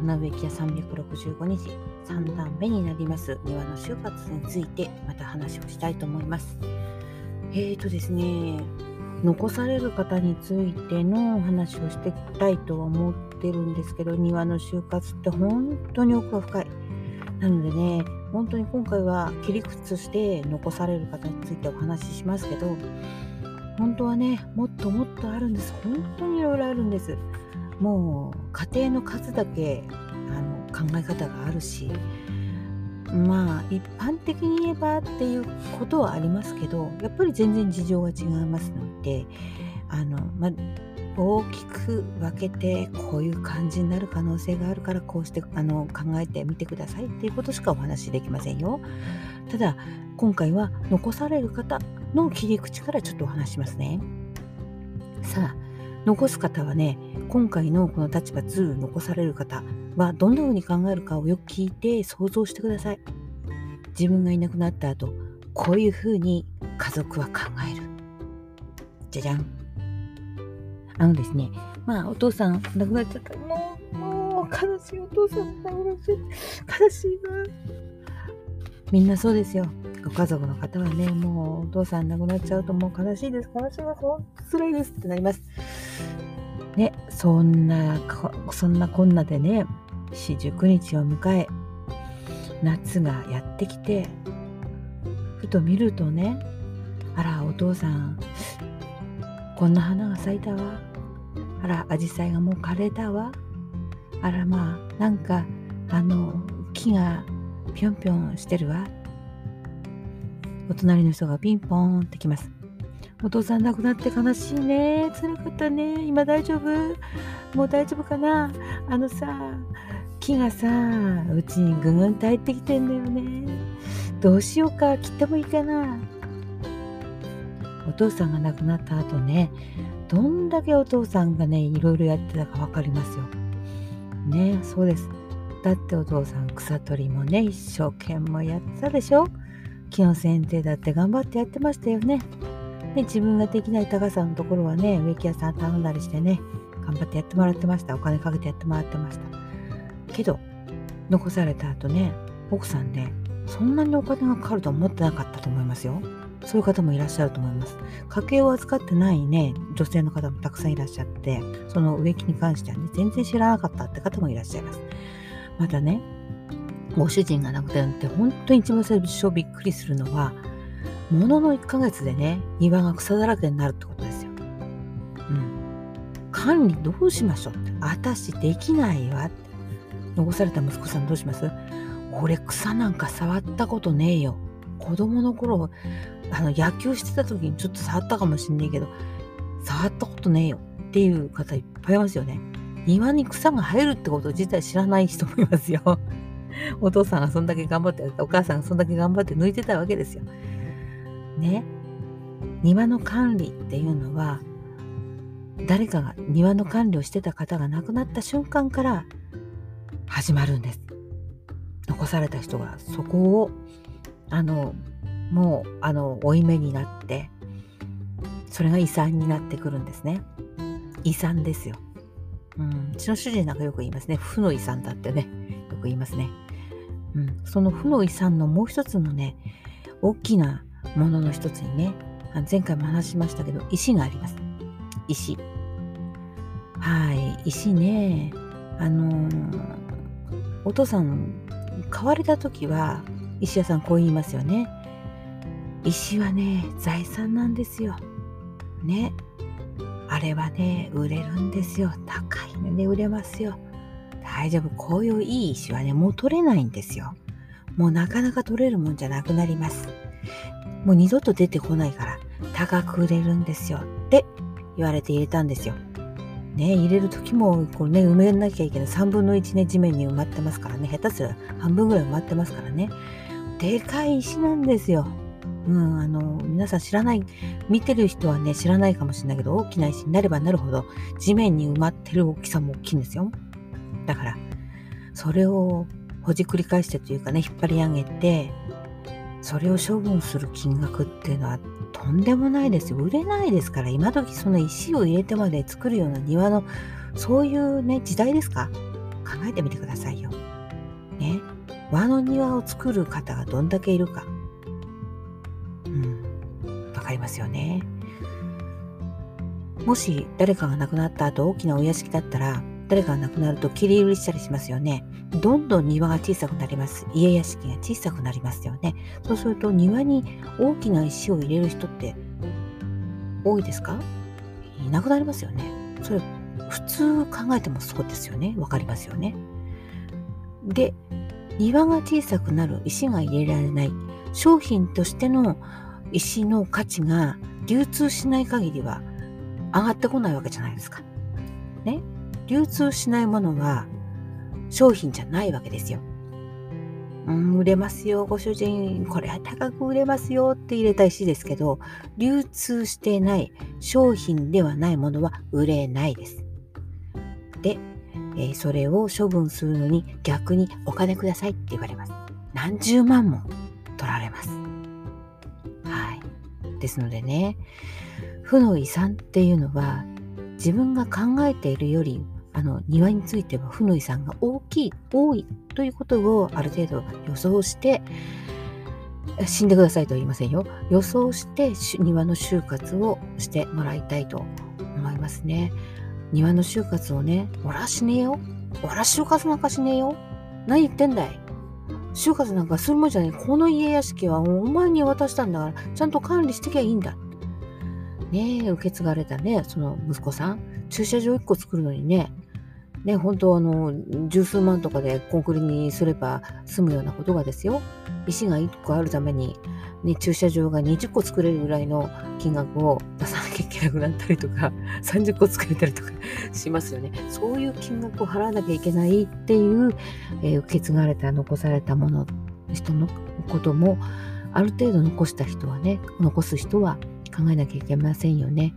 [0.00, 1.70] 花植木屋365日
[2.06, 6.58] 3段目になります庭の就活についてまた話をしたいと思います。
[7.52, 8.62] えーとですね、
[9.22, 16.66] 残される方についてのお話をしていきたいと思ってるんですけど、庭の就活って本当に奥が深い。
[17.40, 22.76] なのでね、本当に今回は切り口として残される方についてお話ししますけど、
[23.76, 25.74] 本当はね、もっともっとあるんです。
[25.84, 27.18] 本当にいろいろあるんです。
[27.80, 31.90] もう家庭の数だけあの考え方があるし
[33.12, 35.44] まあ一般的に言えばっていう
[35.78, 39.26] ことはありますけどやっぱり全然事情が違いますので
[39.88, 40.50] あの、ま
[41.16, 48.80] 大きく分けてこういう感じになる可能性があるからこうしてあの考えてみてくださいっていうことしかお話しできませんよ。
[49.50, 49.76] ただ
[50.16, 51.78] 今回は残される方
[52.14, 54.00] の切り口からちょっとお話しますね。
[55.22, 55.69] さあ
[56.06, 59.62] 残す方はね今回のこの立場2残される方
[59.96, 63.00] はどんな風に考えるかをよく聞いて想像してください。
[63.90, 65.12] 自分がいなくなった後
[65.52, 66.46] こういう風に
[66.78, 67.32] 家族は考
[67.70, 67.82] える。
[69.10, 69.44] じゃじゃん。
[70.98, 71.50] あのですね
[71.86, 73.36] まあお父さん亡くなっちゃった。
[73.38, 76.18] もうもう悲しいお父さん亡くなっちゃっ
[76.66, 77.44] た悲しいな
[78.90, 79.66] みんなそうですよ。
[80.02, 84.92] ご家族の方はね、もうお父さん亡くなっちゃうともう悲しいです、悲しいます、本当辛いです。
[84.92, 85.42] ってなります。
[86.76, 87.98] ね、そんな、
[88.52, 89.66] そんなこんなでね、
[90.12, 91.48] 四十九日を迎え、
[92.62, 94.06] 夏がやってきて、
[95.38, 96.38] ふと見るとね、
[97.16, 98.18] あら、お父さん、
[99.56, 100.80] こんな花が咲いたわ。
[101.62, 103.32] あら、アジサイがもう枯れたわ。
[104.22, 105.44] あら、まあ、なんか、
[105.90, 106.40] あの、
[106.72, 107.24] 木が
[107.74, 108.86] ぴょんぴょんしてるわ。
[110.70, 112.59] お隣の人がピンポーンってきます。
[113.22, 115.10] お父さん亡くなって悲しいね。
[115.20, 116.02] 辛かったね。
[116.02, 116.68] 今大丈夫？
[117.54, 118.50] もう大丈夫かな？
[118.88, 119.38] あのさ、
[120.20, 120.68] 木がさ、
[121.34, 123.52] うちにぐぐんと入ってきてんだよね。
[124.20, 124.96] どうしようか？
[124.96, 125.98] 切ってもいいかな？
[127.88, 129.50] お父さんが亡くなった後ね、
[130.08, 133.24] どんだけお父さんがね、いろいろやってたか分かりますよ。
[134.28, 135.08] ね、そうです。
[135.62, 139.26] だってお父さん草取りもね、一生懸命やってたでしょ？
[139.90, 142.20] 木の剪定だって頑張ってやってましたよね。
[142.94, 146.40] で自分ができない高さのところはね植木屋さん頼んだりしてね
[146.84, 147.94] 頑張ってやってもらってました。
[147.94, 150.14] お金かけてやってもらってました。
[150.14, 150.38] けど
[151.08, 152.12] 残された後ね
[152.50, 153.12] 奥さんね
[153.46, 156.00] そんなにお金がかかると思ってなかったと思いますよ。
[156.44, 157.76] そういう方もいらっしゃると思います。
[158.08, 164.80] 家計を扱ってないね女性の方もたくさんいらっしゃってその植木に関してはね全然知らなかったって方もいらっしゃいます。
[165.58, 166.00] またね
[166.96, 170.32] ご主人が亡くなって本当に一番最初びっくりするのは
[171.10, 174.30] ものの1ヶ月でね庭が草だらけになるってことですよ。
[174.30, 176.28] うん。
[176.30, 177.72] 管理どうしましょうって。
[177.80, 179.50] 私できないわって。
[180.16, 181.50] 残された息子さんどうします？
[182.12, 184.36] 俺草なんか触ったことねえよ。
[184.78, 185.70] 子供の頃
[186.32, 188.88] あの野球してた時にちょっと触ったかもしんねえけど
[189.64, 192.40] 触ったことねえよっていう方いっぱいいますよね。
[192.86, 195.82] 庭に草が生えるってこと自体知らない人もいますよ。
[196.80, 200.24] お父さんがそんだけ頑張ってお母さんがそんだけ頑張って抜いてたわけですよ。
[201.40, 201.64] ね
[202.62, 204.40] 庭の管理っていうのは
[205.66, 209.04] 誰かが庭の管理をしてた方が亡くなった瞬間から
[210.06, 210.80] 始まるんです。
[211.86, 213.50] 残された人がそこを
[214.30, 214.74] あの
[215.32, 217.30] もうあの負い目になって
[218.48, 220.22] それが遺産になってくるんですね。
[221.04, 221.76] 遺産ですよ。
[222.58, 224.16] うん、うちの主人なんかよく言いますね。
[224.16, 225.28] 負の遺産だってね。
[225.70, 226.28] よく言いますね。
[227.14, 229.36] うん、その負の遺産のもう一つのね、
[230.02, 230.64] 大きな
[230.96, 231.94] ものの一つにね、
[232.50, 234.36] 前回も話しましたけど、石があります。
[235.08, 235.36] 石。
[236.78, 238.32] はい、石ね。
[238.78, 239.60] あのー、
[240.64, 241.32] お父さん、
[241.90, 243.02] 買われた時は、
[243.40, 244.68] 石屋さんこう言いますよね。
[245.84, 247.96] 石はね、財産なんですよ。
[248.82, 249.12] ね。
[250.08, 251.92] あれはね、売れるんですよ。
[252.06, 253.58] 高いので売れますよ。
[254.22, 254.70] 大丈夫。
[254.70, 257.14] こういういい石はね、もう取れないんですよ。
[257.76, 259.88] もうなかなか取れるもんじゃなくなります。
[260.84, 262.18] もう二度と出てこないから
[262.54, 264.24] 高く売れるんですよって
[264.76, 265.74] 言われて入れたんですよ。
[266.54, 272.90] ね、入れる時もこう、ね、埋めなきゃいけない3分の1ね地面に埋まってますからね下手すら半分ぐらい埋まってますからね
[273.58, 275.06] でかい石なんですよ。
[275.66, 277.22] うん、あの皆さん知らない
[277.68, 280.86] 見てる人はね知らないかもしれないけど大きな石になればなるほど
[281.18, 283.30] 地面に埋まってる大きさも大きいんですよ。
[284.06, 284.36] だから
[285.14, 285.86] それを
[286.22, 288.50] ほじくり返してというかね引っ張り上げて
[289.42, 291.58] それを処分する金額っていうのは
[291.92, 292.98] とんでもないですよ。
[292.98, 296.64] 売れないですから、今時その石を入れてまで作るような庭の、
[297.14, 298.70] そういうね、時代ですか？
[299.24, 300.30] 考えてみてくださいよ。
[301.18, 301.40] ね？
[301.90, 304.24] 和の庭を作る方がどんだけいるか。
[305.86, 306.92] うん。
[306.94, 307.82] わかりますよね。
[309.84, 315.04] もし誰かが亡くなった後大きなお屋敷だったら誰かが亡くなると切り売りしたりしますよね。
[315.30, 317.06] どんどん庭が小さくなります。
[317.14, 318.94] 家屋敷が小さくなりますよね。
[319.22, 320.24] そうすると庭に
[320.58, 322.16] 大きな石を入れる人って
[323.44, 323.98] 多いですか？
[324.84, 325.64] いなくなりますよね。
[326.02, 326.20] それ
[326.68, 328.54] 普通考えてもそうですよね。
[328.58, 329.36] わかりますよね。
[330.64, 330.92] で、
[331.58, 333.92] 庭が小さくなる、石が入れられない、
[334.32, 335.56] 商品としての
[336.10, 339.00] 石の価値が流通しない限りは
[339.72, 341.02] 上がってこないわけじゃないですか。
[341.84, 342.00] ね。
[342.50, 343.86] 流通しないものは
[344.70, 346.00] 商品じゃないわけですよ。
[347.28, 351.78] うん、売れますよ、ご主人、これは高く売れますよって入れた石ですけど、
[352.18, 356.44] 流通してない商品ではないものは売れないです。
[357.62, 357.78] で、
[358.36, 362.12] えー、それを処分するのに逆にお金くださいって言われます。
[362.52, 363.42] 何十万も
[363.96, 364.48] 取られます。
[365.84, 366.80] はい。
[366.80, 367.56] ですのでね、
[368.42, 370.04] 負の遺産っていうのは
[370.54, 378.02] 自分が考えているよりあの庭については負の遺産が大きい多いということをある程度予想して
[379.46, 380.66] 死んでくださいとは言いませんよ。
[380.90, 384.44] 予想して庭の就活をしてもらいたいと
[384.78, 385.72] 思いますね。
[386.32, 388.38] 庭の就活をね俺はしねえよ。
[388.82, 390.16] 俺は就活なんかしねえよ。
[390.66, 391.40] 何言ってんだい。
[392.14, 397.16] 就活なんかするもんじゃないこの家屋敷はお前に渡したんだからちゃんと管理してきゃいいんだ。
[398.32, 400.60] ねえ受け継がれたねその息子さん。
[400.90, 402.32] 駐車場1個作るのにね
[403.04, 403.94] ね、本当あの、
[404.28, 407.80] 十数万とかでコンクリにすれば済むようなことがですよ。
[408.26, 409.56] 石が1個あるために、
[410.04, 416.10] ね、駐車場が20個作れるぐらいの金額を出さなきゃいけなくなったりとか、 30個作れたりとか
[416.52, 417.10] しますよね。
[417.30, 419.94] そういう金額を払わなきゃいけないっていう、
[420.42, 422.26] えー、受け継がれた、残されたもの、
[422.72, 423.08] 人の
[423.48, 423.98] ことも、
[424.52, 426.98] ある程度残した人はね、残す人は
[427.34, 428.74] 考えなきゃいけませんよね。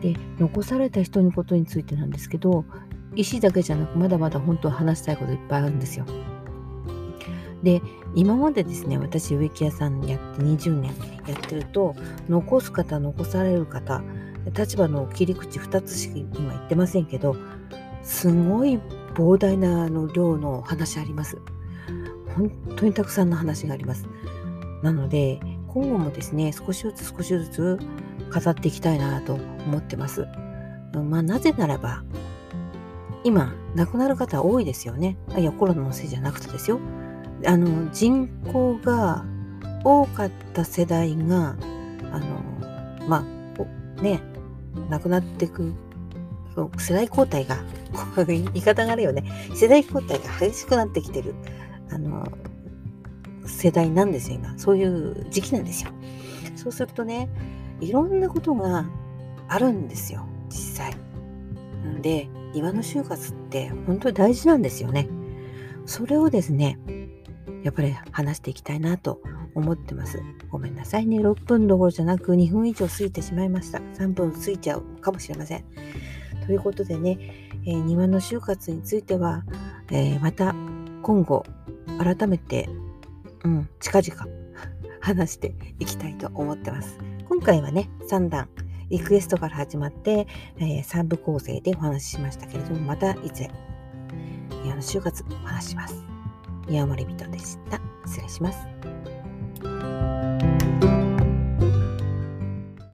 [0.00, 2.64] で、残された人のことについてなんですけど、
[3.16, 6.06] 石だけじゃなくまだまだ本当は話したいこといっぱいあるんですよ。
[7.62, 7.82] で
[8.14, 10.94] 今までですね私植木屋さんやって20年
[11.26, 11.96] やってると
[12.28, 14.02] 残す方残される方
[14.56, 17.34] 立場の切り口2つしか今言ってませんけど
[18.02, 18.78] すごい
[19.14, 21.38] 膨大なあの量の話あります。
[22.36, 24.06] 本当にたくさんの話があります。
[24.82, 27.78] なので今後もですね少しずつ少しずつ
[28.32, 30.26] 語っていきたいなと思ってます。
[30.94, 32.04] まあ、なぜならば
[33.24, 35.16] 今、亡くなる方多いですよね。
[35.36, 36.78] いや、コロナのせいじゃなくてですよ。
[37.44, 39.24] あの、人口が
[39.84, 41.56] 多かった世代が、
[42.12, 42.26] あの、
[43.08, 43.24] ま
[43.98, 44.22] あ、ね、
[44.90, 45.72] 亡くなっていく、
[46.78, 47.58] 世代交代が、
[48.26, 49.24] 言い方があるよね。
[49.54, 51.34] 世代交代が激しくなってきてる、
[51.90, 52.26] あの、
[53.46, 54.58] 世代なんですよ、今。
[54.58, 55.90] そういう時期なんですよ。
[56.56, 57.28] そうするとね、
[57.80, 58.86] いろんなことが
[59.48, 60.96] あるんですよ、実際。
[61.84, 65.08] なので、庭の就活って本当に大事なんですよね。
[65.84, 66.78] それをですね、
[67.62, 69.20] やっぱり話していきたいなと
[69.54, 70.22] 思ってます。
[70.48, 71.18] ごめんなさいね。
[71.18, 73.78] 6分どころじゃなく2分以上過ぎてしまいました。
[73.78, 75.64] 3分過ぎちゃうかもしれません。
[76.46, 77.18] ということでね、
[77.66, 79.44] えー、庭の就活については、
[79.90, 80.54] えー、また
[81.02, 81.44] 今後
[81.98, 82.70] 改めて、
[83.44, 84.32] うん、近々
[85.00, 86.96] 話していきたいと思ってます。
[87.28, 88.48] 今回はね、3段
[88.90, 90.26] リクエストから始まって、
[90.58, 93.50] えー、3部構成でお話ししましたけれども、またいずれ、
[94.62, 95.94] 宮の就活お話します。
[96.68, 97.80] 宮森人でした。
[98.06, 98.95] 失礼します。